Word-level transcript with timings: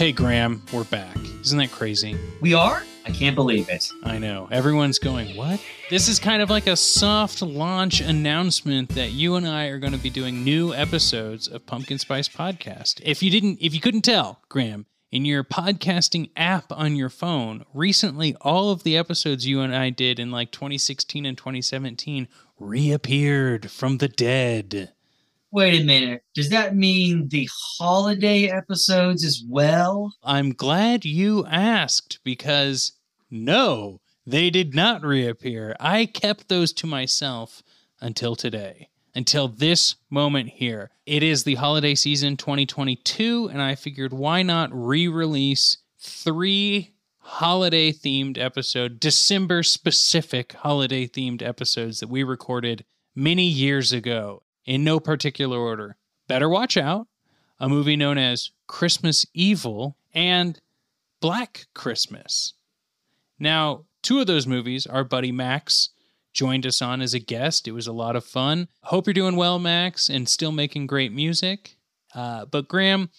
Hey, 0.00 0.12
Graham, 0.12 0.62
we're 0.72 0.84
back. 0.84 1.14
Isn't 1.42 1.58
that 1.58 1.72
crazy? 1.72 2.16
We 2.40 2.54
are? 2.54 2.84
I 3.04 3.10
can't 3.10 3.36
believe 3.36 3.68
it. 3.68 3.92
I 4.02 4.16
know. 4.16 4.48
Everyone's 4.50 4.98
going, 4.98 5.36
what? 5.36 5.62
This 5.90 6.08
is 6.08 6.18
kind 6.18 6.40
of 6.40 6.48
like 6.48 6.66
a 6.66 6.74
soft 6.74 7.42
launch 7.42 8.00
announcement 8.00 8.88
that 8.94 9.10
you 9.10 9.34
and 9.34 9.46
I 9.46 9.66
are 9.66 9.78
going 9.78 9.92
to 9.92 9.98
be 9.98 10.08
doing 10.08 10.42
new 10.42 10.72
episodes 10.72 11.48
of 11.48 11.66
Pumpkin 11.66 11.98
Spice 11.98 12.30
Podcast. 12.30 13.02
If 13.04 13.22
you 13.22 13.30
didn't, 13.30 13.58
if 13.60 13.74
you 13.74 13.80
couldn't 13.80 14.00
tell, 14.00 14.40
Graham, 14.48 14.86
in 15.12 15.26
your 15.26 15.44
podcasting 15.44 16.30
app 16.34 16.72
on 16.72 16.96
your 16.96 17.10
phone, 17.10 17.66
recently 17.74 18.34
all 18.40 18.70
of 18.70 18.84
the 18.84 18.96
episodes 18.96 19.46
you 19.46 19.60
and 19.60 19.76
I 19.76 19.90
did 19.90 20.18
in 20.18 20.30
like 20.30 20.50
2016 20.50 21.26
and 21.26 21.36
2017 21.36 22.26
reappeared 22.58 23.70
from 23.70 23.98
the 23.98 24.08
dead. 24.08 24.94
Wait 25.52 25.80
a 25.80 25.84
minute. 25.84 26.22
Does 26.32 26.48
that 26.50 26.76
mean 26.76 27.26
the 27.28 27.48
holiday 27.52 28.44
episodes 28.44 29.24
as 29.24 29.42
well? 29.48 30.14
I'm 30.22 30.52
glad 30.52 31.04
you 31.04 31.44
asked 31.46 32.20
because 32.22 32.92
no, 33.32 34.00
they 34.24 34.50
did 34.50 34.76
not 34.76 35.02
reappear. 35.02 35.74
I 35.80 36.06
kept 36.06 36.48
those 36.48 36.72
to 36.74 36.86
myself 36.86 37.64
until 38.00 38.36
today, 38.36 38.90
until 39.12 39.48
this 39.48 39.96
moment 40.08 40.50
here. 40.50 40.90
It 41.04 41.24
is 41.24 41.42
the 41.42 41.56
holiday 41.56 41.96
season 41.96 42.36
2022, 42.36 43.50
and 43.52 43.60
I 43.60 43.74
figured 43.74 44.12
why 44.12 44.44
not 44.44 44.70
re 44.72 45.08
release 45.08 45.78
three 45.98 46.92
holiday 47.18 47.90
themed 47.90 48.38
episode, 48.38 49.00
December 49.00 49.64
specific 49.64 50.52
holiday 50.52 51.08
themed 51.08 51.42
episodes 51.42 51.98
that 51.98 52.08
we 52.08 52.22
recorded 52.22 52.84
many 53.16 53.44
years 53.44 53.92
ago 53.92 54.44
in 54.64 54.84
no 54.84 55.00
particular 55.00 55.58
order. 55.58 55.96
Better 56.28 56.48
Watch 56.48 56.76
Out, 56.76 57.08
a 57.58 57.68
movie 57.68 57.96
known 57.96 58.18
as 58.18 58.50
Christmas 58.66 59.26
Evil, 59.34 59.96
and 60.14 60.60
Black 61.20 61.66
Christmas. 61.74 62.54
Now, 63.38 63.84
two 64.02 64.20
of 64.20 64.26
those 64.26 64.46
movies, 64.46 64.86
our 64.86 65.04
buddy 65.04 65.32
Max 65.32 65.90
joined 66.32 66.66
us 66.66 66.80
on 66.80 67.00
as 67.00 67.14
a 67.14 67.18
guest. 67.18 67.66
It 67.66 67.72
was 67.72 67.86
a 67.86 67.92
lot 67.92 68.16
of 68.16 68.24
fun. 68.24 68.68
Hope 68.84 69.06
you're 69.06 69.14
doing 69.14 69.36
well, 69.36 69.58
Max, 69.58 70.08
and 70.08 70.28
still 70.28 70.52
making 70.52 70.86
great 70.86 71.12
music. 71.12 71.76
Uh, 72.14 72.44
but, 72.44 72.68
Graham, 72.68 73.10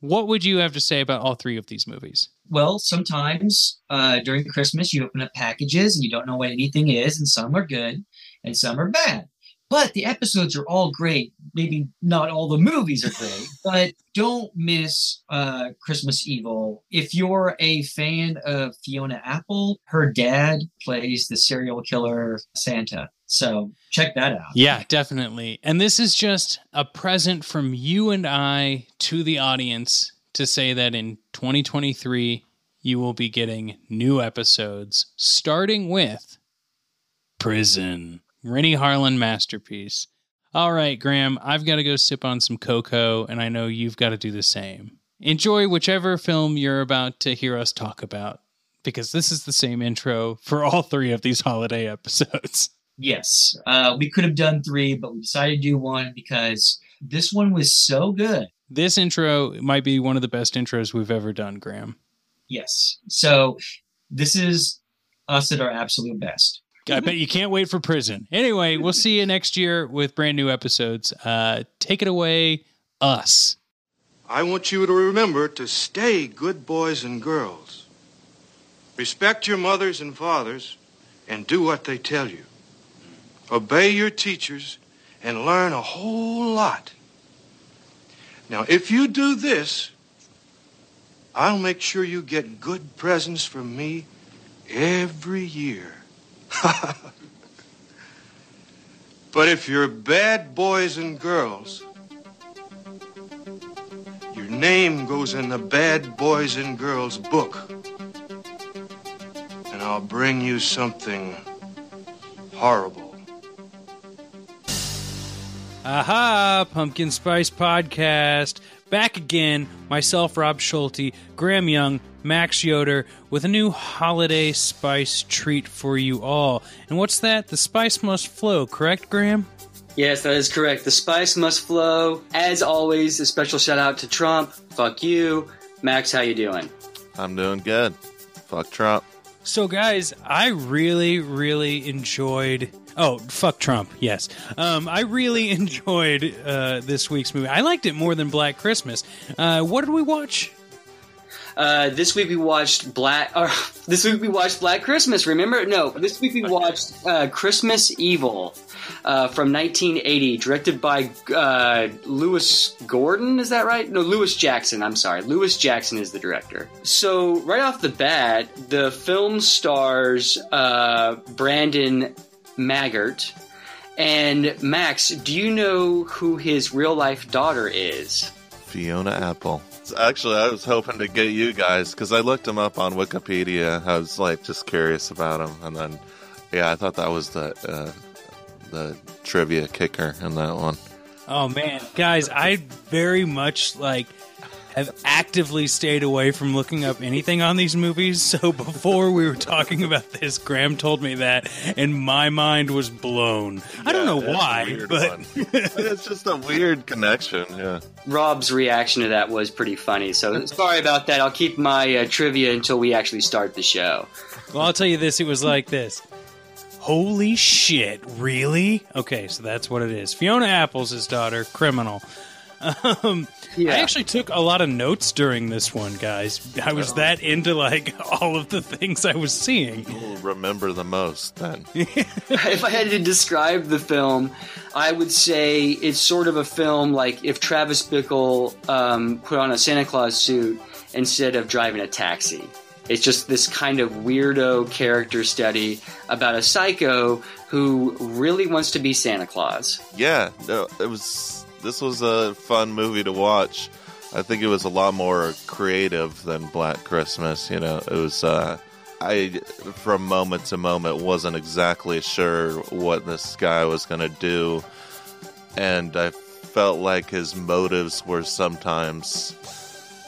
what 0.00 0.28
would 0.28 0.44
you 0.44 0.58
have 0.58 0.72
to 0.74 0.80
say 0.80 1.00
about 1.00 1.22
all 1.22 1.34
three 1.34 1.56
of 1.56 1.66
these 1.66 1.86
movies? 1.86 2.28
Well, 2.50 2.78
sometimes 2.78 3.80
uh, 3.90 4.20
during 4.20 4.44
Christmas, 4.44 4.92
you 4.92 5.04
open 5.04 5.22
up 5.22 5.32
packages 5.34 5.96
and 5.96 6.04
you 6.04 6.10
don't 6.10 6.26
know 6.26 6.36
what 6.36 6.50
anything 6.50 6.88
is, 6.88 7.18
and 7.18 7.26
some 7.26 7.54
are 7.56 7.66
good 7.66 8.04
and 8.44 8.56
some 8.56 8.78
are 8.78 8.90
bad. 8.90 9.28
But 9.74 9.92
the 9.92 10.04
episodes 10.04 10.56
are 10.56 10.64
all 10.68 10.92
great. 10.92 11.32
Maybe 11.52 11.88
not 12.00 12.30
all 12.30 12.46
the 12.46 12.58
movies 12.58 13.04
are 13.04 13.10
great, 13.10 13.48
but 13.64 13.92
don't 14.14 14.52
miss 14.54 15.24
uh, 15.28 15.70
Christmas 15.80 16.28
Evil. 16.28 16.84
If 16.92 17.12
you're 17.12 17.56
a 17.58 17.82
fan 17.82 18.38
of 18.44 18.76
Fiona 18.84 19.20
Apple, 19.24 19.80
her 19.86 20.12
dad 20.12 20.60
plays 20.80 21.26
the 21.26 21.36
serial 21.36 21.82
killer 21.82 22.38
Santa. 22.54 23.10
So 23.26 23.72
check 23.90 24.14
that 24.14 24.34
out. 24.34 24.52
Yeah, 24.54 24.84
definitely. 24.86 25.58
And 25.64 25.80
this 25.80 25.98
is 25.98 26.14
just 26.14 26.60
a 26.72 26.84
present 26.84 27.44
from 27.44 27.74
you 27.74 28.10
and 28.10 28.28
I 28.28 28.86
to 29.00 29.24
the 29.24 29.40
audience 29.40 30.12
to 30.34 30.46
say 30.46 30.72
that 30.72 30.94
in 30.94 31.18
2023, 31.32 32.44
you 32.80 33.00
will 33.00 33.12
be 33.12 33.28
getting 33.28 33.78
new 33.88 34.20
episodes, 34.20 35.06
starting 35.16 35.88
with 35.88 36.38
Prison. 37.40 38.20
Renny 38.44 38.76
Harlin 38.76 39.16
masterpiece. 39.16 40.06
All 40.52 40.72
right, 40.72 41.00
Graham, 41.00 41.38
I've 41.42 41.64
got 41.64 41.76
to 41.76 41.82
go 41.82 41.96
sip 41.96 42.24
on 42.24 42.40
some 42.40 42.58
cocoa, 42.58 43.24
and 43.24 43.40
I 43.40 43.48
know 43.48 43.66
you've 43.66 43.96
got 43.96 44.10
to 44.10 44.18
do 44.18 44.30
the 44.30 44.42
same. 44.42 44.98
Enjoy 45.18 45.66
whichever 45.66 46.18
film 46.18 46.56
you're 46.56 46.82
about 46.82 47.18
to 47.20 47.34
hear 47.34 47.56
us 47.56 47.72
talk 47.72 48.02
about, 48.02 48.40
because 48.82 49.10
this 49.12 49.32
is 49.32 49.44
the 49.44 49.52
same 49.52 49.80
intro 49.80 50.36
for 50.42 50.62
all 50.62 50.82
three 50.82 51.10
of 51.10 51.22
these 51.22 51.40
holiday 51.40 51.88
episodes. 51.90 52.70
Yes, 52.98 53.56
uh, 53.66 53.96
we 53.98 54.10
could 54.10 54.24
have 54.24 54.36
done 54.36 54.62
three, 54.62 54.94
but 54.94 55.14
we 55.14 55.22
decided 55.22 55.62
to 55.62 55.68
do 55.68 55.78
one 55.78 56.12
because 56.14 56.78
this 57.00 57.32
one 57.32 57.52
was 57.52 57.74
so 57.74 58.12
good. 58.12 58.46
This 58.68 58.98
intro 58.98 59.52
might 59.62 59.84
be 59.84 59.98
one 59.98 60.16
of 60.16 60.22
the 60.22 60.28
best 60.28 60.54
intros 60.54 60.92
we've 60.92 61.10
ever 61.10 61.32
done, 61.32 61.56
Graham. 61.56 61.96
Yes. 62.48 62.98
So 63.08 63.58
this 64.10 64.36
is 64.36 64.80
us 65.28 65.50
at 65.50 65.60
our 65.60 65.70
absolute 65.70 66.20
best. 66.20 66.62
I 66.90 67.00
bet 67.00 67.16
you 67.16 67.26
can't 67.26 67.50
wait 67.50 67.70
for 67.70 67.80
prison. 67.80 68.28
Anyway, 68.30 68.76
we'll 68.76 68.92
see 68.92 69.18
you 69.18 69.26
next 69.26 69.56
year 69.56 69.86
with 69.86 70.14
brand 70.14 70.36
new 70.36 70.50
episodes. 70.50 71.12
Uh, 71.24 71.64
take 71.78 72.02
it 72.02 72.08
away, 72.08 72.64
us. 73.00 73.56
I 74.28 74.42
want 74.42 74.72
you 74.72 74.84
to 74.86 74.92
remember 74.92 75.48
to 75.48 75.66
stay 75.66 76.26
good 76.26 76.66
boys 76.66 77.04
and 77.04 77.22
girls. 77.22 77.86
Respect 78.96 79.46
your 79.46 79.56
mothers 79.56 80.00
and 80.00 80.16
fathers 80.16 80.76
and 81.26 81.46
do 81.46 81.62
what 81.62 81.84
they 81.84 81.98
tell 81.98 82.28
you. 82.28 82.44
Obey 83.50 83.90
your 83.90 84.10
teachers 84.10 84.78
and 85.22 85.44
learn 85.44 85.72
a 85.72 85.80
whole 85.80 86.54
lot. 86.54 86.92
Now, 88.48 88.64
if 88.68 88.90
you 88.90 89.08
do 89.08 89.34
this, 89.34 89.90
I'll 91.34 91.58
make 91.58 91.80
sure 91.80 92.04
you 92.04 92.22
get 92.22 92.60
good 92.60 92.96
presents 92.96 93.44
from 93.44 93.76
me 93.76 94.06
every 94.70 95.44
year. 95.44 96.03
but 99.32 99.48
if 99.48 99.68
you're 99.68 99.88
bad 99.88 100.54
boys 100.54 100.96
and 100.98 101.18
girls, 101.18 101.82
your 104.34 104.46
name 104.46 105.06
goes 105.06 105.34
in 105.34 105.48
the 105.48 105.58
bad 105.58 106.16
boys 106.16 106.56
and 106.56 106.78
girls 106.78 107.18
book. 107.18 107.70
And 109.72 109.82
I'll 109.82 110.00
bring 110.00 110.40
you 110.40 110.58
something 110.58 111.36
horrible. 112.54 113.14
Aha, 115.84 116.66
Pumpkin 116.72 117.10
Spice 117.10 117.50
Podcast. 117.50 118.60
Back 118.88 119.18
again, 119.18 119.68
myself, 119.90 120.36
Rob 120.36 120.60
Schulte, 120.60 121.12
Graham 121.36 121.68
Young, 121.68 122.00
Max 122.24 122.64
Yoder, 122.64 123.06
with 123.30 123.44
a 123.44 123.48
new 123.48 123.70
holiday 123.70 124.52
spice 124.52 125.24
treat 125.28 125.68
for 125.68 125.98
you 125.98 126.22
all. 126.22 126.62
And 126.88 126.98
what's 126.98 127.20
that? 127.20 127.48
The 127.48 127.56
spice 127.56 128.02
must 128.02 128.28
flow, 128.28 128.66
correct, 128.66 129.10
Graham? 129.10 129.46
Yes, 129.96 130.22
that 130.22 130.32
is 130.32 130.52
correct. 130.52 130.84
The 130.84 130.90
spice 130.90 131.36
must 131.36 131.60
flow. 131.66 132.22
As 132.32 132.62
always, 132.62 133.20
a 133.20 133.26
special 133.26 133.58
shout 133.58 133.78
out 133.78 133.98
to 133.98 134.08
Trump. 134.08 134.52
Fuck 134.52 135.02
you. 135.02 135.50
Max, 135.82 136.10
how 136.10 136.22
you 136.22 136.34
doing? 136.34 136.68
I'm 137.16 137.36
doing 137.36 137.60
good. 137.60 137.94
Fuck 138.46 138.70
Trump. 138.70 139.04
So, 139.44 139.68
guys, 139.68 140.14
I 140.24 140.48
really, 140.48 141.20
really 141.20 141.86
enjoyed. 141.86 142.70
Oh, 142.96 143.18
fuck 143.18 143.58
Trump. 143.58 143.90
Yes. 144.00 144.30
Um, 144.56 144.88
I 144.88 145.00
really 145.00 145.50
enjoyed 145.52 146.34
uh, 146.44 146.80
this 146.80 147.10
week's 147.10 147.34
movie. 147.34 147.48
I 147.48 147.60
liked 147.60 147.84
it 147.84 147.94
more 147.94 148.14
than 148.14 148.30
Black 148.30 148.56
Christmas. 148.56 149.04
Uh, 149.36 149.60
what 149.60 149.84
did 149.84 149.92
we 149.92 150.00
watch? 150.00 150.50
Uh, 151.56 151.90
this 151.90 152.14
week 152.14 152.28
we 152.28 152.36
watched 152.36 152.92
Black. 152.94 153.32
Or 153.36 153.48
this 153.86 154.04
week 154.04 154.20
we 154.20 154.28
watched 154.28 154.60
Black 154.60 154.82
Christmas. 154.82 155.26
Remember? 155.26 155.64
No, 155.64 155.90
this 155.90 156.20
week 156.20 156.34
we 156.34 156.42
watched 156.42 156.94
uh, 157.06 157.28
Christmas 157.28 157.96
Evil 157.98 158.54
uh, 159.04 159.28
from 159.28 159.52
1980, 159.52 160.38
directed 160.38 160.80
by 160.80 161.10
uh, 161.34 161.88
Lewis 162.04 162.76
Gordon. 162.86 163.38
Is 163.38 163.50
that 163.50 163.66
right? 163.66 163.88
No, 163.88 164.00
Lewis 164.00 164.36
Jackson. 164.36 164.82
I'm 164.82 164.96
sorry, 164.96 165.22
Lewis 165.22 165.56
Jackson 165.56 165.98
is 165.98 166.12
the 166.12 166.18
director. 166.18 166.68
So 166.82 167.40
right 167.40 167.60
off 167.60 167.80
the 167.80 167.88
bat, 167.88 168.48
the 168.68 168.90
film 168.90 169.40
stars 169.40 170.38
uh, 170.52 171.16
Brandon 171.36 172.14
Maggart. 172.56 173.32
And 173.96 174.60
Max, 174.60 175.10
do 175.10 175.32
you 175.32 175.54
know 175.54 176.02
who 176.04 176.36
his 176.36 176.74
real 176.74 176.96
life 176.96 177.30
daughter 177.30 177.68
is? 177.68 178.28
Fiona 178.74 179.12
Apple. 179.12 179.62
Actually, 179.96 180.34
I 180.34 180.48
was 180.48 180.64
hoping 180.64 180.98
to 180.98 181.06
get 181.06 181.28
you 181.28 181.52
guys 181.52 181.92
because 181.92 182.10
I 182.10 182.18
looked 182.18 182.48
him 182.48 182.58
up 182.58 182.76
on 182.76 182.94
Wikipedia. 182.94 183.86
I 183.86 183.98
was 183.98 184.18
like 184.18 184.42
just 184.42 184.66
curious 184.66 185.12
about 185.12 185.48
him, 185.48 185.54
and 185.62 185.76
then 185.76 186.00
yeah, 186.50 186.72
I 186.72 186.74
thought 186.74 186.94
that 186.94 187.08
was 187.08 187.30
the 187.30 187.54
uh, 187.68 187.92
the 188.72 188.96
trivia 189.22 189.68
kicker 189.68 190.16
in 190.20 190.34
that 190.34 190.56
one. 190.56 190.76
Oh 191.28 191.48
man, 191.48 191.82
guys, 191.94 192.28
I 192.28 192.56
very 192.90 193.24
much 193.24 193.76
like 193.76 194.08
have 194.74 194.94
actively 195.04 195.66
stayed 195.66 196.02
away 196.02 196.30
from 196.30 196.54
looking 196.54 196.84
up 196.84 197.00
anything 197.00 197.42
on 197.42 197.56
these 197.56 197.76
movies. 197.76 198.22
So 198.22 198.52
before 198.52 199.10
we 199.10 199.26
were 199.26 199.36
talking 199.36 199.84
about 199.84 200.10
this, 200.12 200.38
Graham 200.38 200.76
told 200.76 201.02
me 201.02 201.16
that, 201.16 201.50
and 201.76 201.94
my 201.94 202.30
mind 202.30 202.70
was 202.70 202.90
blown. 202.90 203.62
I 203.84 203.92
don't 203.92 204.06
know 204.06 204.20
why, 204.20 204.78
but 204.88 205.20
it's 205.34 206.04
just 206.08 206.26
a 206.26 206.36
weird 206.36 206.86
connection. 206.86 207.46
Yeah. 207.56 207.80
Rob's 208.06 208.52
reaction 208.52 209.02
to 209.02 209.08
that 209.08 209.28
was 209.28 209.50
pretty 209.50 209.76
funny. 209.76 210.12
So 210.12 210.44
sorry 210.46 210.78
about 210.80 211.06
that. 211.06 211.20
I'll 211.20 211.30
keep 211.30 211.56
my 211.58 211.96
uh, 211.96 212.06
trivia 212.08 212.52
until 212.52 212.78
we 212.78 212.94
actually 212.94 213.22
start 213.22 213.54
the 213.54 213.62
show. 213.62 214.06
well, 214.52 214.64
I'll 214.64 214.72
tell 214.72 214.86
you 214.86 214.96
this: 214.96 215.20
it 215.20 215.26
was 215.26 215.44
like 215.44 215.66
this. 215.66 216.02
Holy 216.80 217.34
shit! 217.34 218.02
Really? 218.18 218.82
Okay, 218.94 219.28
so 219.28 219.42
that's 219.42 219.70
what 219.70 219.80
it 219.80 219.90
is. 219.90 220.12
Fiona 220.12 220.46
Apple's 220.46 220.90
his 220.90 221.06
daughter, 221.06 221.44
criminal. 221.44 222.02
Um, 222.60 223.28
I 223.58 223.80
actually 223.80 224.04
took 224.04 224.30
a 224.30 224.40
lot 224.40 224.60
of 224.60 224.68
notes 224.68 225.12
during 225.12 225.48
this 225.48 225.74
one, 225.74 225.94
guys. 225.96 226.58
I 226.62 226.72
was 226.72 226.94
that 226.94 227.22
into 227.22 227.54
like 227.54 227.94
all 228.20 228.36
of 228.36 228.48
the 228.48 228.60
things 228.60 229.04
I 229.04 229.14
was 229.14 229.32
seeing. 229.32 229.84
We'll 229.84 230.16
remember 230.18 230.72
the 230.72 230.84
most 230.84 231.36
then. 231.36 231.64
if 231.74 232.64
I 232.64 232.70
had 232.70 232.90
to 232.90 232.98
describe 232.98 233.64
the 233.64 233.78
film, 233.78 234.30
I 234.74 234.92
would 234.92 235.12
say 235.12 235.70
it's 235.70 235.98
sort 235.98 236.26
of 236.26 236.36
a 236.36 236.44
film 236.44 236.92
like 236.92 237.24
if 237.24 237.40
Travis 237.40 237.82
Bickle 237.82 238.54
um, 238.68 239.18
put 239.20 239.38
on 239.38 239.50
a 239.50 239.58
Santa 239.58 239.84
Claus 239.84 240.16
suit 240.16 240.60
instead 240.92 241.36
of 241.36 241.48
driving 241.48 241.80
a 241.80 241.86
taxi. 241.86 242.44
It's 242.88 243.02
just 243.02 243.28
this 243.28 243.48
kind 243.48 243.80
of 243.80 243.90
weirdo 243.90 244.70
character 244.70 245.24
study 245.24 245.80
about 246.08 246.34
a 246.34 246.42
psycho 246.42 247.16
who 247.48 247.96
really 247.98 248.46
wants 248.46 248.72
to 248.72 248.78
be 248.78 248.92
Santa 248.92 249.26
Claus. 249.26 249.80
Yeah, 249.96 250.30
no, 250.46 250.66
it 250.78 250.86
was. 250.86 251.43
This 251.64 251.80
was 251.80 252.02
a 252.02 252.34
fun 252.34 252.74
movie 252.74 253.02
to 253.02 253.12
watch. 253.12 253.70
I 254.14 254.20
think 254.20 254.42
it 254.42 254.48
was 254.48 254.64
a 254.64 254.68
lot 254.68 254.92
more 254.92 255.32
creative 255.46 256.22
than 256.22 256.46
Black 256.48 256.84
Christmas. 256.84 257.50
You 257.50 257.58
know, 257.58 257.78
it 257.78 257.90
was. 257.90 258.22
Uh, 258.22 258.58
I 259.00 259.40
from 259.74 260.06
moment 260.06 260.44
to 260.46 260.58
moment 260.58 261.02
wasn't 261.02 261.36
exactly 261.36 262.02
sure 262.02 262.52
what 262.64 263.06
this 263.06 263.34
guy 263.36 263.64
was 263.64 263.86
going 263.86 264.02
to 264.02 264.08
do, 264.10 264.62
and 265.56 265.96
I 265.96 266.10
felt 266.10 266.80
like 266.80 267.08
his 267.08 267.34
motives 267.34 268.04
were 268.06 268.22
sometimes 268.22 269.32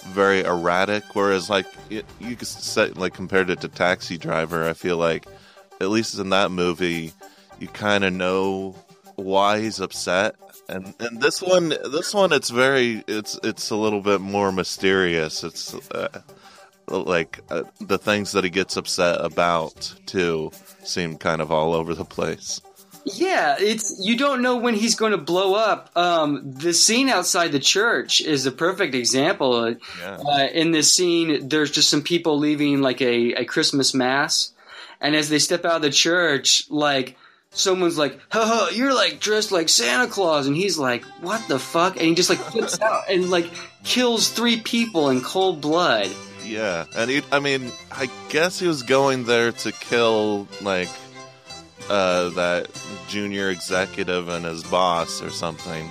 very 0.08 0.42
erratic. 0.42 1.04
Whereas, 1.14 1.48
like 1.48 1.66
you, 1.88 2.04
could 2.36 2.46
say, 2.46 2.90
like 2.90 3.14
compared 3.14 3.48
it 3.48 3.62
to 3.62 3.68
Taxi 3.68 4.18
Driver, 4.18 4.68
I 4.68 4.74
feel 4.74 4.98
like 4.98 5.26
at 5.80 5.88
least 5.88 6.18
in 6.18 6.28
that 6.30 6.50
movie, 6.50 7.12
you 7.58 7.68
kind 7.68 8.04
of 8.04 8.12
know 8.12 8.76
why 9.16 9.60
he's 9.60 9.80
upset. 9.80 10.36
And 10.68 10.94
and 10.98 11.20
this 11.20 11.40
one, 11.40 11.68
this 11.68 12.12
one, 12.12 12.32
it's 12.32 12.50
very, 12.50 13.04
it's 13.06 13.38
it's 13.42 13.70
a 13.70 13.76
little 13.76 14.00
bit 14.00 14.20
more 14.20 14.50
mysterious. 14.50 15.44
It's 15.44 15.74
uh, 15.92 16.20
like 16.88 17.40
uh, 17.50 17.64
the 17.80 17.98
things 17.98 18.32
that 18.32 18.44
he 18.44 18.50
gets 18.50 18.76
upset 18.76 19.24
about 19.24 19.94
too 20.06 20.50
seem 20.82 21.18
kind 21.18 21.40
of 21.40 21.52
all 21.52 21.72
over 21.72 21.94
the 21.94 22.04
place. 22.04 22.60
Yeah, 23.04 23.54
it's 23.60 24.00
you 24.04 24.16
don't 24.16 24.42
know 24.42 24.56
when 24.56 24.74
he's 24.74 24.96
going 24.96 25.12
to 25.12 25.18
blow 25.18 25.54
up. 25.54 25.96
Um, 25.96 26.40
the 26.44 26.74
scene 26.74 27.08
outside 27.08 27.52
the 27.52 27.60
church 27.60 28.20
is 28.20 28.46
a 28.46 28.52
perfect 28.52 28.96
example. 28.96 29.76
Yeah. 30.00 30.16
Uh, 30.16 30.48
in 30.52 30.72
this 30.72 30.92
scene, 30.92 31.48
there's 31.48 31.70
just 31.70 31.88
some 31.88 32.02
people 32.02 32.38
leaving 32.38 32.82
like 32.82 33.00
a, 33.00 33.34
a 33.34 33.44
Christmas 33.44 33.94
mass, 33.94 34.52
and 35.00 35.14
as 35.14 35.28
they 35.28 35.38
step 35.38 35.64
out 35.64 35.76
of 35.76 35.82
the 35.82 35.90
church, 35.90 36.68
like 36.68 37.16
someone's 37.50 37.98
like, 37.98 38.18
"Haha, 38.30 38.70
you're 38.70 38.94
like 38.94 39.20
dressed 39.20 39.52
like 39.52 39.68
Santa 39.68 40.06
Claus," 40.10 40.46
and 40.46 40.56
he's 40.56 40.78
like, 40.78 41.04
"What 41.20 41.46
the 41.48 41.58
fuck?" 41.58 41.96
And 41.96 42.06
he 42.06 42.14
just 42.14 42.30
like 42.30 42.38
flips 42.38 42.80
out 42.80 43.04
and 43.10 43.30
like 43.30 43.50
kills 43.84 44.28
three 44.28 44.60
people 44.60 45.10
in 45.10 45.20
cold 45.20 45.60
blood. 45.60 46.10
Yeah, 46.44 46.84
and 46.96 47.10
he, 47.10 47.22
I 47.32 47.40
mean, 47.40 47.72
I 47.90 48.08
guess 48.28 48.58
he 48.60 48.68
was 48.68 48.82
going 48.84 49.24
there 49.24 49.50
to 49.52 49.72
kill 49.72 50.46
like 50.62 50.88
uh, 51.90 52.30
that 52.30 52.68
junior 53.08 53.50
executive 53.50 54.28
and 54.28 54.44
his 54.44 54.62
boss 54.64 55.22
or 55.22 55.30
something. 55.30 55.90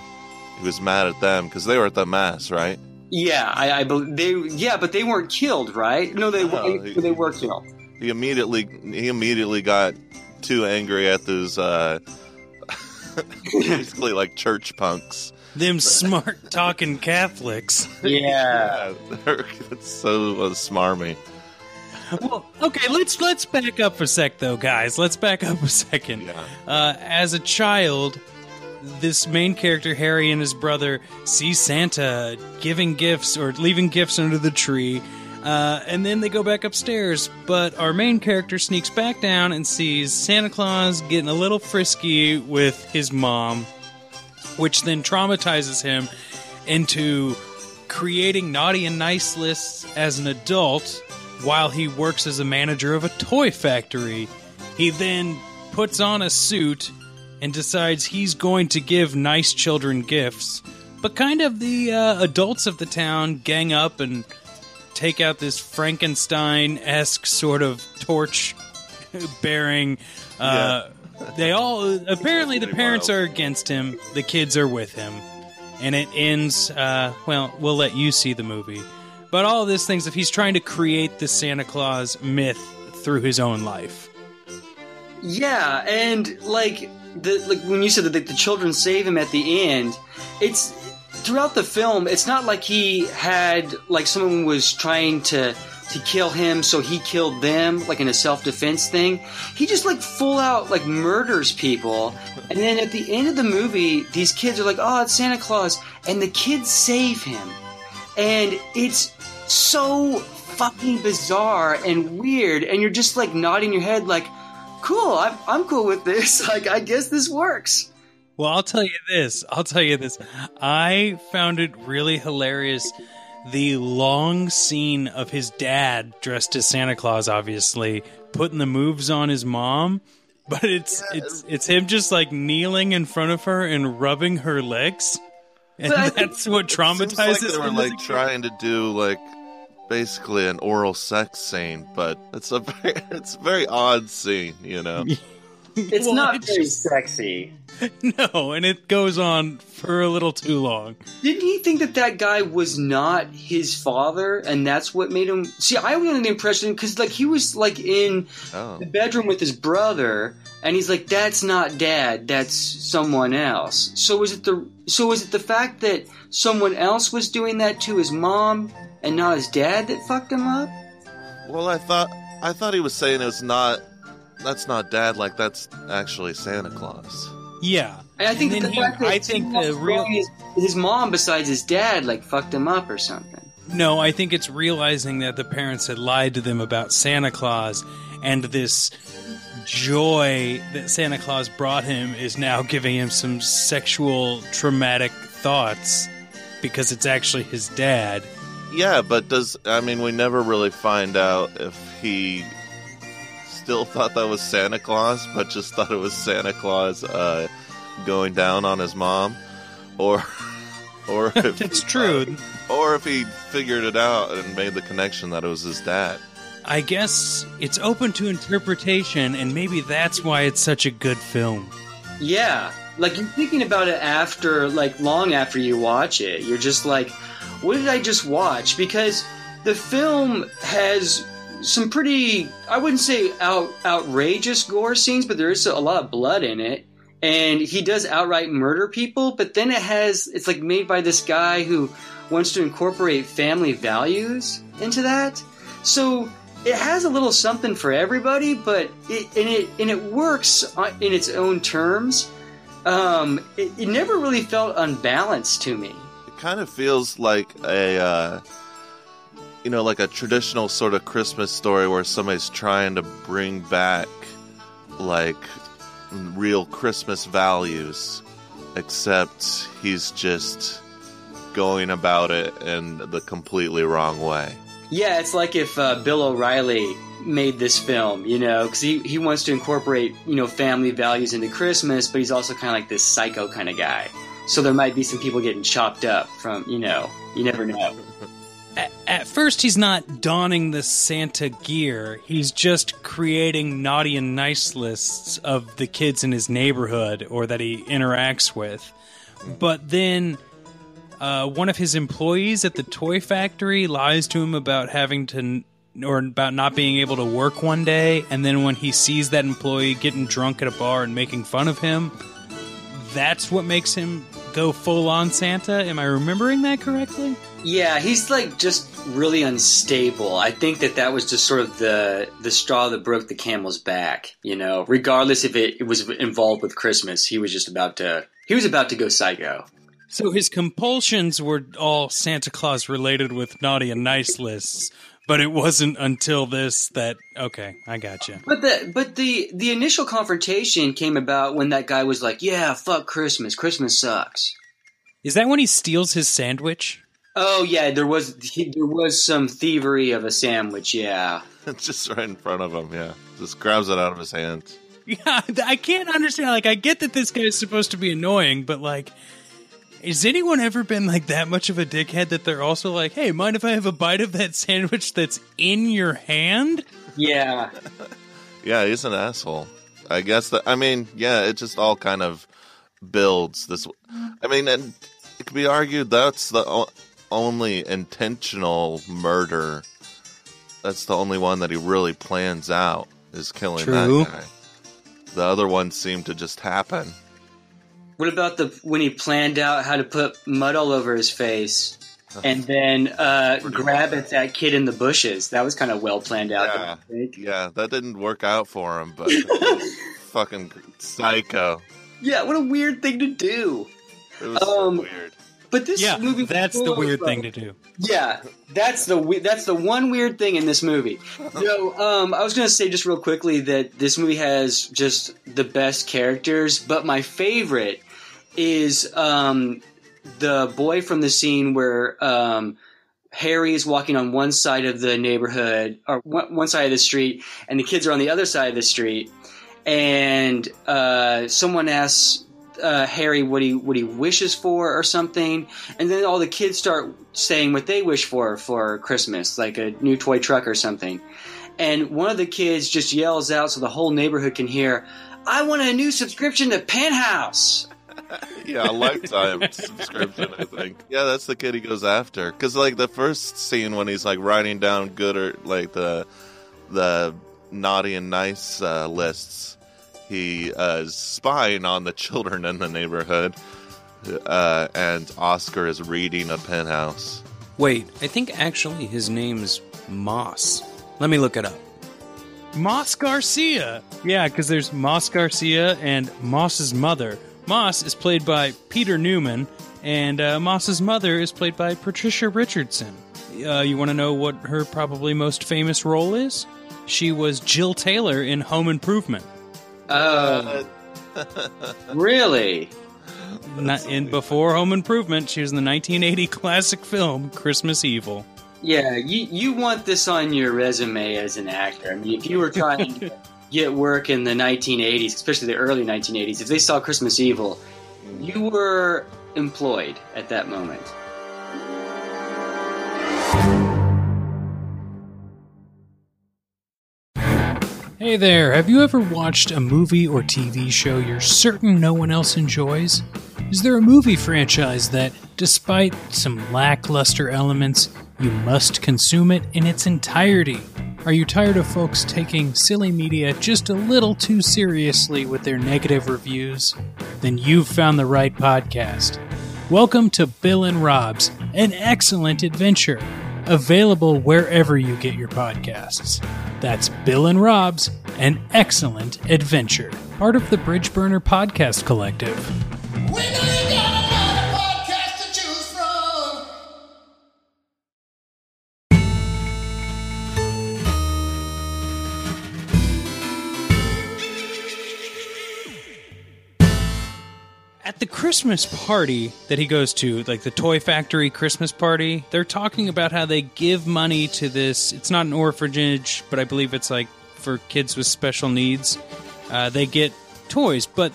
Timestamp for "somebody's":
262.04-262.50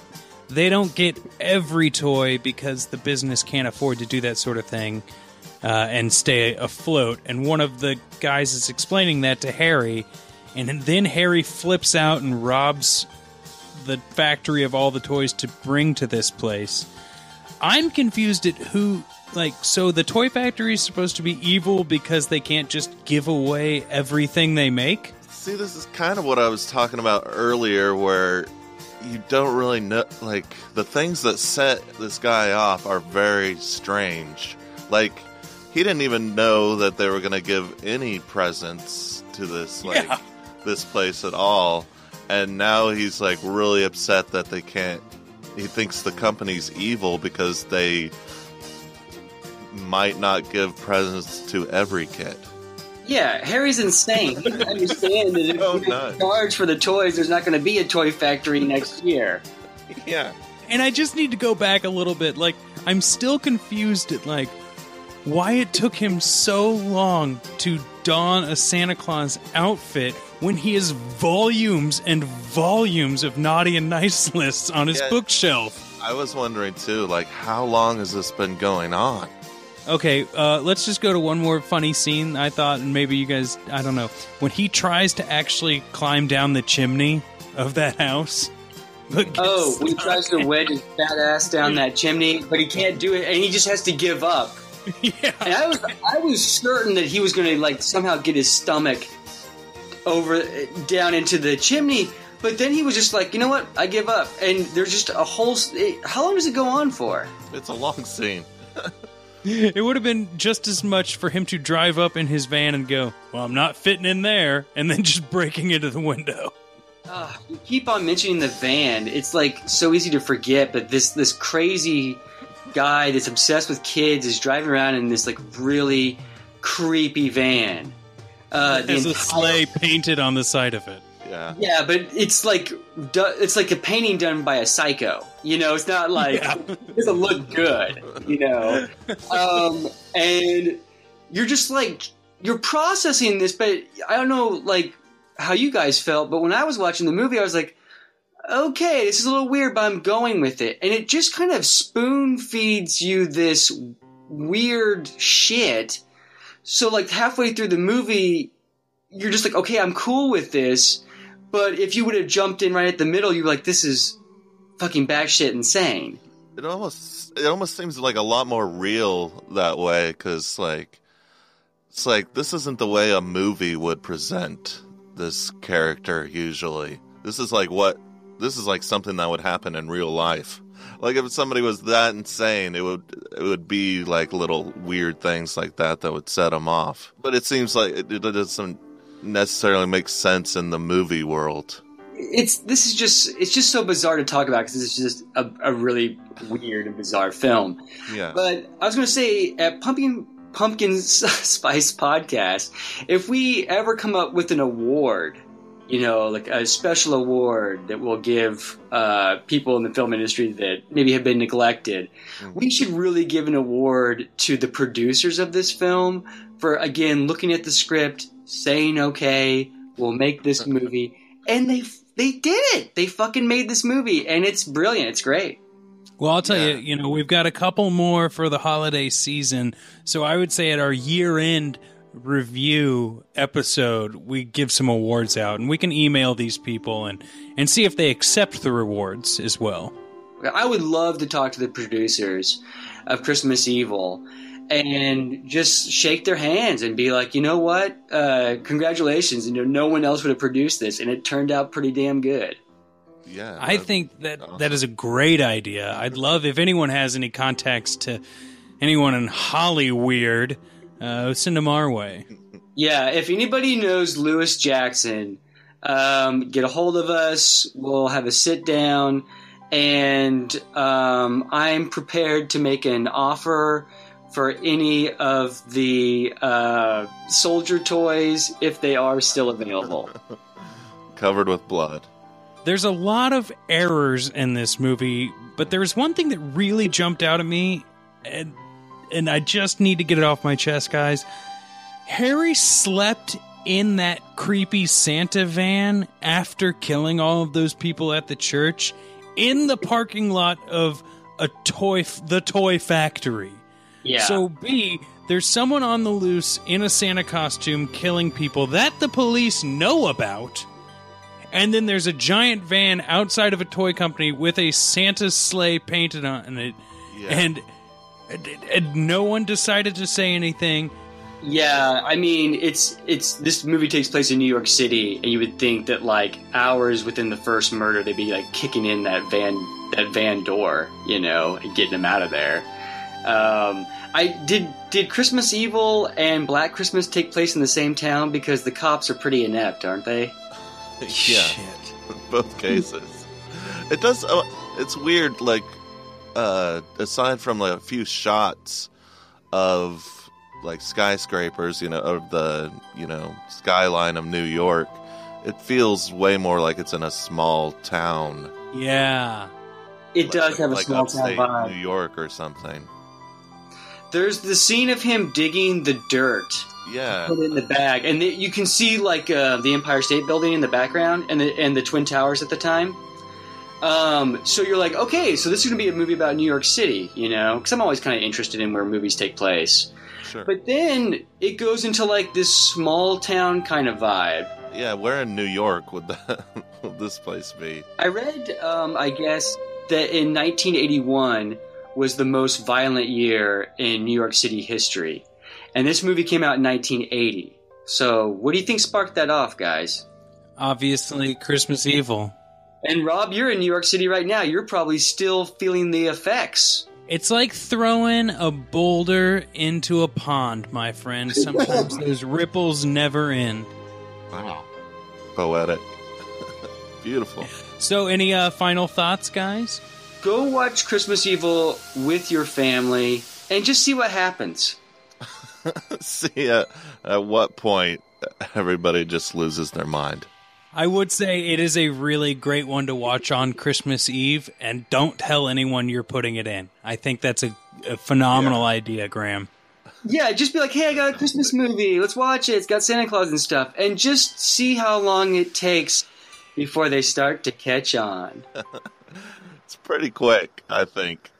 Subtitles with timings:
[0.51, 4.67] they don't get every toy because the business can't afford to do that sort of
[4.67, 5.03] thing
[5.65, 7.19] uh, and stay afloat.
[7.27, 10.07] And one of the guys is explaining that to Harry,
[10.55, 13.07] and then Harry flips out and robs
[13.85, 16.87] the factory of all the toys to bring to this place.
[17.61, 19.03] I'm confused at who
[19.35, 23.29] like so the toy factory is supposed to be evil because they can't just give
[23.29, 25.13] away everything they make.
[25.31, 28.47] See, this is kind of what I was talking about earlier, where
[29.09, 30.05] you don't really know.
[30.21, 34.57] Like, the things that set this guy off are very strange.
[34.91, 35.13] Like,
[35.73, 40.05] he didn't even know that they were going to give any presents to this, like,
[40.05, 40.19] Yeah.
[40.67, 41.87] this place at all.
[42.29, 45.03] And now he's, like, really upset that they can't.
[45.61, 48.11] He thinks the company's evil because they
[49.75, 52.37] might not give presents to every kid.
[53.07, 54.37] Yeah, Harry's insane.
[54.41, 56.19] He doesn't understand that if Oh, you nuts.
[56.19, 59.43] charge for the toys, there's not going to be a toy factory next year.
[60.07, 60.33] Yeah.
[60.69, 62.37] And I just need to go back a little bit.
[62.37, 62.55] Like
[62.87, 64.49] I'm still confused at like
[65.25, 70.91] why it took him so long to don a Santa Claus outfit when he has
[70.93, 75.09] volumes and volumes of naughty and nice lists on his Yeah.
[75.11, 75.87] bookshelf.
[76.03, 79.29] I was wondering too, like, how long has this been going on?
[79.89, 82.37] Okay, uh, let's just go to one more funny scene.
[82.37, 84.09] I thought, and maybe you guys, I don't know,
[84.39, 87.23] when he tries to actually climb down the chimney
[87.57, 88.51] of that house.
[89.11, 92.67] but Oh, when he tries to wedge his fat ass down that chimney, but he
[92.67, 94.55] can't do it, and he just has to give up.
[95.03, 95.33] yeah.
[95.41, 98.51] And I was, I was certain that he was going to like somehow get his
[98.51, 99.07] stomach
[100.07, 100.43] over
[100.87, 102.09] down into the chimney,
[102.43, 104.29] but then he was just like, you know what, I give up.
[104.43, 105.57] And there's just a whole.
[105.75, 107.27] it- How long does it go on for?
[107.53, 108.45] It's a long scene.
[109.43, 112.75] It would have been just as much for him to drive up in his van
[112.75, 116.53] and go, Well, I'm not fitting in there, and then just breaking into the window.
[117.09, 119.09] Uh, you keep on mentioning the van.
[119.09, 122.19] It's like so easy to forget, but this this crazy
[122.73, 126.19] guy that's obsessed with kids is driving around in this like really
[126.61, 127.93] creepy van.
[128.53, 131.01] Uh, the There's a entire- sleigh painted on the side of it.
[131.29, 131.55] Yeah.
[131.59, 132.73] Yeah, but it's like
[133.15, 135.25] it's like a painting done by a psycho.
[135.45, 136.57] You know, it's not like Yeah.
[136.69, 138.03] it doesn't look good.
[138.27, 138.89] You know,
[139.31, 140.79] um, and
[141.31, 142.03] you're just like
[142.43, 143.79] you're processing this, but
[144.09, 144.93] I don't know like
[145.39, 146.31] how you guys felt.
[146.31, 147.77] But when I was watching the movie, I was like,
[148.51, 151.53] okay, this is a little weird, but I'm going with it, and it just kind
[151.53, 153.73] of spoon feeds you this
[154.29, 156.01] weird shit.
[156.63, 158.51] So like halfway through the movie,
[159.11, 161.05] you're just like, okay, I'm cool with this.
[161.51, 164.17] But if you would have jumped in right at the middle, you're like, this is
[164.79, 166.19] fucking batshit insane.
[166.57, 171.01] It almost it almost seems like a lot more real that way because like
[171.89, 174.83] it's like this isn't the way a movie would present
[175.17, 177.01] this character usually.
[177.25, 177.99] This is like what
[178.41, 180.61] this is like something that would happen in real life.
[181.01, 183.03] Like if somebody was that insane, it would
[183.37, 187.13] it would be like little weird things like that that would set them off.
[187.21, 188.79] But it seems like it, it doesn't
[189.23, 191.83] necessarily make sense in the movie world.
[192.15, 195.51] It's this is just it's just so bizarre to talk about because it's just a,
[195.63, 197.83] a really weird and bizarre film.
[198.13, 198.33] Yeah.
[198.35, 202.73] But I was going to say at Pumpkin Pumpkin Spice Podcast,
[203.09, 205.39] if we ever come up with an award,
[205.91, 210.53] you know, like a special award that will give uh, people in the film industry
[210.53, 212.09] that maybe have been neglected.
[212.55, 216.25] We should really give an award to the producers of this film
[216.59, 221.17] for again looking at the script, saying, "Okay, we'll make this movie,"
[221.49, 221.83] and they
[222.17, 222.95] they did it.
[222.95, 225.09] They fucking made this movie, and it's brilliant.
[225.09, 225.59] It's great.
[226.19, 226.75] Well, I'll tell Yeah.
[226.75, 229.75] you, you know, we've got a couple more for the holiday season.
[230.05, 231.79] So I would say at our year end
[232.13, 237.23] review episode, we give some awards out and we can email these people and,
[237.57, 239.93] and see if they accept the rewards as well.
[240.55, 242.63] I would love to talk to the producers
[243.07, 244.27] of Christmas Evil
[244.71, 247.97] and just shake their hands and be like, you know what?
[248.11, 249.47] Uh, congratulations.
[249.47, 252.21] You know, no one else would have produced this, and it turned out pretty damn
[252.21, 252.57] good.
[253.27, 255.95] Yeah, I think that that is a great idea.
[255.95, 258.21] I'd love if anyone has any contacts to
[258.81, 260.57] anyone in Hollyweird,
[261.01, 262.27] uh, send them our way.
[262.75, 265.39] Yeah, if anybody knows Lewis Jackson,
[265.83, 267.67] um, get a hold of us.
[267.75, 269.25] We'll have a sit down,
[269.73, 273.87] and um, I'm prepared to make an offer
[274.33, 280.09] for any of the uh, soldier toys if they are still available.
[281.17, 282.07] covered with blood.
[282.65, 287.23] There's a lot of errors in this movie, but there's one thing that really jumped
[287.23, 287.85] out at me,
[288.25, 288.53] and
[289.13, 291.25] and I just need to get it off my chest, guys.
[292.07, 298.37] Harry slept in that creepy Santa van after killing all of those people at the
[298.37, 298.95] church
[299.37, 301.03] in the parking lot of
[301.39, 303.53] a toy the toy factory.
[304.03, 304.23] Yeah.
[304.23, 309.09] So B, there's someone on the loose in a Santa costume killing people that the
[309.09, 310.65] police know about.
[311.53, 315.79] And then there's a giant van outside of a toy company with a Santa sleigh
[315.79, 316.75] painted on it.
[317.17, 317.29] Yeah.
[317.31, 317.61] And,
[318.31, 320.91] and, and no one decided to say anything.
[321.43, 325.39] Yeah, I mean, it's it's this movie takes place in New York City, and you
[325.39, 329.23] would think that like hours within the first murder, they'd be like kicking in that
[329.31, 329.55] van
[329.93, 332.59] that van door, you know, and getting them out of there.
[333.25, 338.31] Um, I did did Christmas Evil and Black Christmas take place in the same town
[338.33, 340.31] because the cops are pretty inept, aren't they?
[341.01, 341.95] yeah, Shit.
[342.31, 343.25] both cases.
[343.91, 344.25] It does.
[344.25, 344.43] Uh,
[344.79, 345.41] it's weird.
[345.41, 345.65] Like,
[346.41, 348.89] uh, aside from like a few shots
[349.53, 350.07] of
[350.63, 354.89] like skyscrapers, you know, of the you know skyline of New York,
[355.45, 358.51] it feels way more like it's in a small town.
[358.75, 359.49] Yeah.
[360.15, 361.71] It like- does have a like small town vibe.
[361.71, 362.87] New York or something.
[364.13, 366.53] There's the scene of him digging the dirt
[366.91, 370.03] Yeah, put it in the bag, and the, you can see like uh, the Empire
[370.03, 372.97] State Building in the background, and the and the Twin Towers at the time.
[373.83, 376.45] Um, so you're like, okay, so this is going to be a movie about New
[376.45, 377.57] York City, you know?
[377.57, 379.93] Because I'm always kind of interested in where movies take place.
[380.25, 380.45] sure.
[380.45, 384.49] But then it goes into like this small town kind of vibe.
[384.75, 386.45] yeah, where in New York would that
[386.83, 387.83] would this place be?
[387.99, 389.57] I read, um, I guess,
[389.89, 391.59] that in 1981
[391.97, 395.25] was the most violent year in New York City history,
[395.75, 397.57] and this movie came out in 1980.
[397.87, 400.07] So, what do you think sparked that off, guys?
[400.57, 402.33] Obviously, Christmas Evil.
[402.85, 404.43] And Rob, you're in New York City right now.
[404.43, 406.87] You're probably still feeling the effects.
[407.09, 411.33] It's like throwing a boulder into a pond, my friend.
[411.35, 413.67] Sometimes those ripples never end.
[414.33, 414.63] Wow,
[415.35, 415.81] poetic,
[417.03, 417.45] beautiful.
[417.79, 419.81] So, any uh, final thoughts, guys?
[420.23, 424.77] Go watch Christmas Evil with your family and just see what happens.
[426.01, 426.69] See at,
[427.05, 428.03] at what point
[428.55, 430.27] everybody just loses their mind.
[430.73, 434.89] I would say it is a really great one to watch on Christmas Eve, and
[434.89, 436.71] don't tell anyone you're putting it in.
[436.85, 437.57] I think that's a,
[437.89, 439.49] a phenomenal idea, Graham.
[440.05, 442.01] Yeah, just be like, hey, I got a Christmas movie.
[442.01, 442.53] Let's watch it.
[442.53, 443.75] It's got Santa Claus and stuff.
[443.77, 446.07] And just see how long it takes
[446.57, 448.45] before they start to catch on.
[449.71, 451.31] It's pretty quick, I think.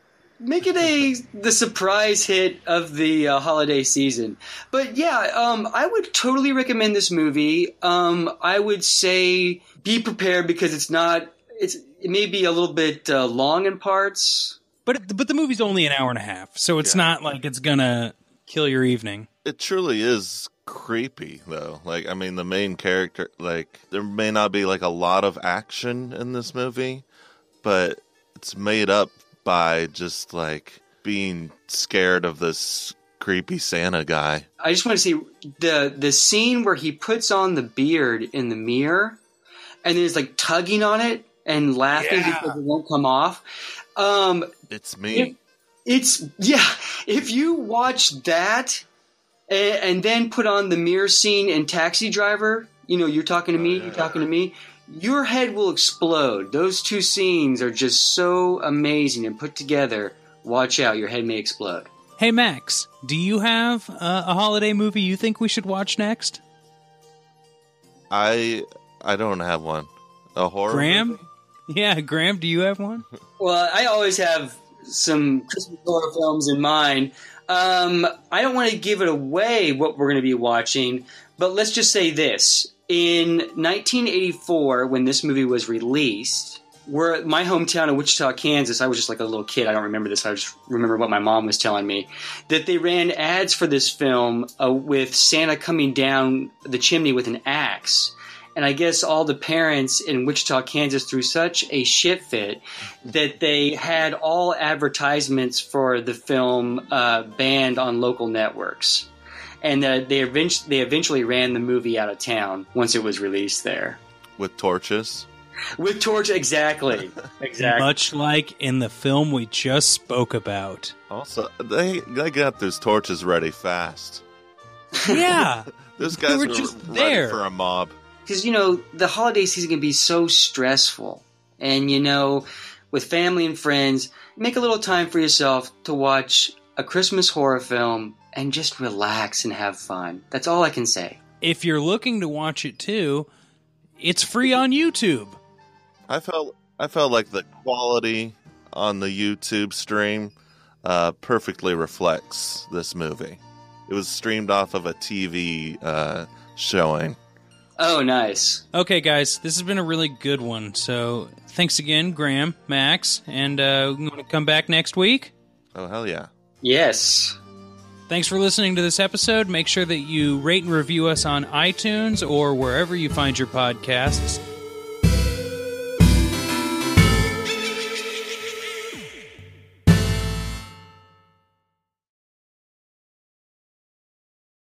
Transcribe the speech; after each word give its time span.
Make 0.41 0.67
it 0.67 0.77
a 0.77 1.15
the 1.39 1.53
surprise 1.53 2.25
hit 2.25 2.61
of 2.67 2.95
the 2.95 3.29
uh, 3.29 3.41
holiday 3.41 3.83
season. 3.83 4.39
But 4.71 4.97
yeah, 4.97 5.19
um, 5.35 5.69
I 5.73 5.87
would 5.87 6.15
totally 6.15 6.53
recommend 6.53 6.97
this 6.97 7.11
movie. 7.11 7.75
Um, 7.83 8.31
I 8.41 8.59
would 8.59 8.83
say 8.83 9.61
be 9.83 10.01
prepared 10.01 10.47
because 10.47 10.73
it's 10.75 10.91
not. 10.91 11.31
It's 11.61 11.77
it 12.01 12.11
may 12.11 12.25
be 12.27 12.45
a 12.45 12.51
little 12.53 12.73
bit 12.73 13.11
uh, 13.11 13.27
long 13.27 13.67
in 13.67 13.79
parts. 13.79 14.59
But 14.87 15.15
but 15.15 15.29
the 15.29 15.35
movie's 15.35 15.61
only 15.61 15.85
an 15.85 15.93
hour 15.93 16.09
and 16.09 16.19
a 16.19 16.23
half, 16.23 16.57
so 16.57 16.79
it's 16.79 16.95
Yeah. 16.95 17.03
not 17.03 17.23
like 17.23 17.45
it's 17.45 17.59
gonna 17.59 18.15
kill 18.47 18.67
your 18.67 18.83
evening. 18.83 19.29
It 19.45 19.59
truly 19.59 20.01
is 20.01 20.49
creepy, 20.65 21.43
though. 21.47 21.81
Like, 21.85 22.07
I 22.09 22.15
mean, 22.15 22.37
the 22.37 22.45
main 22.45 22.77
character, 22.77 23.31
like, 23.39 23.79
there 23.91 24.03
may 24.03 24.31
not 24.31 24.53
be 24.53 24.65
like 24.65 24.83
a 24.83 24.89
lot 24.89 25.25
of 25.25 25.39
action 25.43 26.13
in 26.13 26.33
this 26.33 26.55
movie, 26.55 27.05
but 27.63 28.01
it's 28.37 28.57
made 28.57 28.89
up 28.89 29.11
by 29.45 29.87
just 29.87 30.33
like 30.35 30.81
being 31.03 31.51
scared 31.67 32.25
of 32.25 32.39
this 32.39 32.95
creepy 33.19 33.59
Santa 33.59 34.05
guy. 34.05 34.47
I 34.59 34.73
just 34.73 34.85
want 34.87 34.97
to 34.99 35.03
see 35.03 35.21
the 35.61 35.93
the 35.97 36.13
scene 36.13 36.65
where 36.65 36.75
he 36.75 36.93
puts 36.93 37.31
on 37.31 37.55
the 37.55 37.63
beard 37.63 38.23
in 38.33 38.49
the 38.49 38.57
mirror, 38.57 39.19
and 39.85 39.97
then 39.97 40.05
is 40.05 40.17
like 40.17 40.35
tugging 40.37 40.83
on 40.83 41.01
it 41.01 41.25
and 41.47 41.77
laughing 41.77 42.21
Yeah. 42.21 42.41
because 42.41 42.57
it 42.59 42.63
won't 42.63 42.87
come 42.89 43.07
off. 43.07 43.43
Um, 43.97 44.45
It's 44.71 44.97
me. 44.97 45.37
It's 45.87 46.23
yeah. 46.39 46.65
If 47.07 47.31
you 47.31 47.55
watch 47.55 48.11
that 48.25 48.85
and, 49.49 49.77
and 49.83 50.03
then 50.03 50.31
put 50.31 50.47
on 50.47 50.69
the 50.69 50.77
mirror 50.77 51.09
scene 51.09 51.49
in 51.49 51.67
Taxi 51.67 52.11
Driver, 52.11 52.69
you 52.87 52.99
know, 52.99 53.07
you're 53.07 53.25
talking 53.25 53.55
to 53.55 53.59
me, 53.61 53.79
you're 53.79 53.93
talking 53.93 54.21
to 54.21 54.29
me, 54.29 54.55
your 54.93 55.25
head 55.25 55.55
will 55.55 55.71
explode. 55.71 56.53
Those 56.53 56.83
two 56.83 57.03
scenes 57.03 57.63
are 57.63 57.71
just 57.71 58.15
so 58.15 58.63
amazing 58.63 59.27
and 59.27 59.39
put 59.39 59.55
together. 59.55 60.15
Watch 60.45 60.81
out, 60.81 60.97
your 60.97 61.09
head 61.09 61.25
may 61.25 61.37
explode. 61.37 61.87
Hey, 62.19 62.31
Max, 62.31 62.87
do 63.07 63.17
you 63.17 63.41
have 63.41 63.89
uh, 63.89 64.25
a 64.27 64.35
holiday 64.35 64.73
movie 64.73 65.01
you 65.01 65.17
think 65.17 65.41
we 65.41 65.49
should 65.49 65.65
watch 65.67 65.99
next? 65.99 66.41
I 68.11 68.63
I 69.03 69.17
don't 69.17 69.41
have 69.41 69.63
one. 69.63 69.87
A 70.37 70.49
horror. 70.49 70.73
Graham? 70.73 71.09
movie? 71.09 71.23
Yeah, 71.69 72.01
Graham, 72.01 72.39
do 72.39 72.47
you 72.47 72.61
have 72.61 72.79
one? 72.79 73.05
Well, 73.43 73.71
I 73.73 73.87
always 73.87 74.19
have 74.19 74.55
some 74.85 75.47
Christmas 75.47 75.79
horror 75.87 76.13
films 76.13 76.47
in 76.47 76.61
mind. 76.61 77.13
Um, 77.49 78.07
I 78.31 78.43
don't 78.43 78.55
want 78.55 78.71
to 78.71 78.77
give 78.77 79.01
it 79.01 79.09
away 79.09 79.73
what 79.73 79.97
we're 79.97 80.09
going 80.09 80.17
to 80.17 80.23
be 80.23 80.35
watching, 80.35 81.07
but 81.39 81.55
let's 81.55 81.71
just 81.71 81.91
say 81.91 82.11
this. 82.11 82.67
In 82.91 83.39
1984, 83.39 84.89
when 84.89 85.05
this 85.05 85.23
movie 85.23 85.45
was 85.45 85.69
released, 85.69 86.61
we're 86.89 87.15
at 87.15 87.25
my 87.25 87.45
hometown 87.45 87.89
of 87.89 87.95
Wichita, 87.95 88.33
Kansas. 88.33 88.81
I 88.81 88.89
was 88.89 88.99
just 88.99 89.09
like 89.09 89.21
a 89.21 89.25
little 89.25 89.45
kid. 89.45 89.69
I 89.69 89.73
don't 89.73 89.85
remember 89.85 90.09
this. 90.09 90.27
I 90.27 90.35
just 90.35 90.57
remember 90.67 90.97
what 90.97 91.09
my 91.09 91.21
mom 91.21 91.47
was 91.47 91.57
telling 91.57 91.87
me 91.87 92.09
that 92.49 92.67
they 92.67 92.79
ran 92.79 93.13
ads 93.13 93.55
for 93.55 93.69
this 93.69 93.89
film 93.89 94.49
uh, 94.61 94.73
with 94.73 95.15
Santa 95.15 95.57
coming 95.57 95.95
down 95.95 96.51
the 96.65 96.79
chimney 96.79 97.13
with 97.13 97.29
an 97.29 97.43
axe. 97.47 98.13
And 98.57 98.65
I 98.65 98.73
guess 98.73 99.05
all 99.05 99.25
the 99.25 99.37
parents 99.37 100.01
in 100.01 100.27
Wichita, 100.27 100.63
Kansas 100.63 101.05
threw 101.05 101.23
such 101.23 101.65
a 101.71 101.85
shit 101.85 102.25
fit 102.25 102.61
that 103.05 103.39
they 103.39 103.77
had 103.77 104.15
all 104.15 104.53
advertisements 104.53 105.61
for 105.61 106.01
the 106.01 106.15
film 106.15 106.89
uh, 106.91 107.23
banned 107.23 107.79
on 107.79 108.01
local 108.01 108.27
networks. 108.27 109.09
And 109.63 109.85
uh, 109.85 110.01
they, 110.01 110.21
eventually, 110.21 110.69
they 110.69 110.81
eventually 110.81 111.25
ran 111.25 111.53
the 111.53 111.61
movie 111.61 111.99
out 111.99 112.09
of 112.09 112.19
town 112.19 112.67
once 112.75 112.95
it 112.95 113.03
was 113.03 113.21
released 113.21 113.63
there. 113.65 113.99
with 114.39 114.57
torches. 114.57 115.27
With 115.77 116.01
torch, 116.01 116.31
exactly. 116.31 117.11
Exactly. 117.43 117.81
Much 117.87 118.13
like 118.15 118.53
in 118.61 118.79
the 118.79 118.89
film 118.89 119.33
we 119.33 119.47
just 119.47 119.91
spoke 119.91 120.33
about. 120.35 120.93
Also, 121.11 121.49
they 121.63 122.01
they 122.01 122.31
got 122.31 122.59
those 122.61 122.79
torches 122.79 123.25
ready 123.25 123.51
fast. 123.51 124.23
Yeah. 125.09 125.65
Those 125.99 126.17
They 126.17 126.29
guys 126.29 126.39
were 126.39 126.49
were 126.49 126.55
just 126.55 126.77
ready 126.87 126.95
there. 127.01 127.29
for 127.29 127.45
a 127.45 127.51
mob. 127.51 127.91
because 128.23 128.45
you 128.47 128.53
know 128.53 128.81
the 128.95 129.07
holiday 129.07 129.45
season 129.45 129.69
can 129.69 129.81
be 129.81 129.93
so 129.93 130.27
stressful 130.27 131.23
and 131.59 131.91
you 131.91 132.01
know 132.01 132.47
with 132.91 133.05
family 133.05 133.45
and 133.45 133.59
friends 133.59 134.11
make 134.37 134.57
a 134.57 134.61
little 134.61 134.79
time 134.79 135.09
for 135.09 135.19
yourself 135.21 135.71
to 135.85 135.93
watch 135.93 136.53
a 136.79 136.83
christmas 136.85 137.29
horror 137.29 137.61
film 137.61 138.15
and 138.35 138.53
just 138.53 138.81
relax 138.81 139.45
and 139.45 139.53
have 139.53 139.77
fun 139.77 140.23
that's 140.31 140.47
all 140.47 140.63
i 140.63 140.71
can 140.71 140.87
say 140.87 141.19
if 141.41 141.65
you're 141.65 141.81
looking 141.81 142.21
to 142.21 142.29
watch 142.29 142.65
it 142.65 142.79
too, 142.79 143.27
it's 143.99 144.23
free 144.23 144.53
on 144.53 144.73
YouTube. 144.73 145.29
I 146.09 146.21
felt 146.21 146.57
I 146.79 146.89
felt 146.89 147.13
like 147.13 147.31
the 147.31 147.45
quality 147.63 148.35
on 148.73 149.01
the 149.01 149.07
YouTube 149.09 149.73
stream 149.73 150.33
uh, 150.85 151.13
perfectly 151.13 151.75
reflects 151.75 152.67
this 152.73 152.95
movie. 152.95 153.39
It 153.89 153.95
was 153.95 154.09
streamed 154.09 154.51
off 154.51 154.75
of 154.75 154.87
a 154.87 154.95
TV 154.95 155.77
uh, 155.83 156.27
showing. 156.57 157.17
oh 157.79 158.03
nice 158.03 158.65
Okay, 158.75 159.01
guys, 159.01 159.39
this 159.39 159.57
has 159.57 159.63
been 159.63 159.79
a 159.79 159.83
really 159.83 160.09
good 160.09 160.41
one. 160.41 160.75
So 160.75 161.29
thanks 161.49 161.79
again, 161.79 162.13
Graham, 162.13 162.55
Max, 162.69 163.23
and 163.27 163.61
uh, 163.61 163.95
we 163.97 164.05
want 164.05 164.19
to 164.19 164.25
come 164.25 164.45
back 164.45 164.69
next 164.69 164.97
week. 164.97 165.33
Oh 165.75 165.87
hell 165.87 166.07
yeah! 166.07 166.27
yes 166.63 167.39
Thanks 168.11 168.27
for 168.27 168.41
listening 168.41 168.75
to 168.75 168.83
this 168.83 168.99
episode. 168.99 169.49
Make 169.49 169.69
sure 169.69 169.85
that 169.85 169.99
you 169.99 170.41
rate 170.41 170.65
and 170.65 170.73
review 170.73 171.07
us 171.07 171.25
on 171.25 171.45
iTunes 171.45 172.29
or 172.29 172.57
wherever 172.57 172.97
you 172.97 173.09
find 173.09 173.39
your 173.39 173.47
podcasts. 173.47 174.41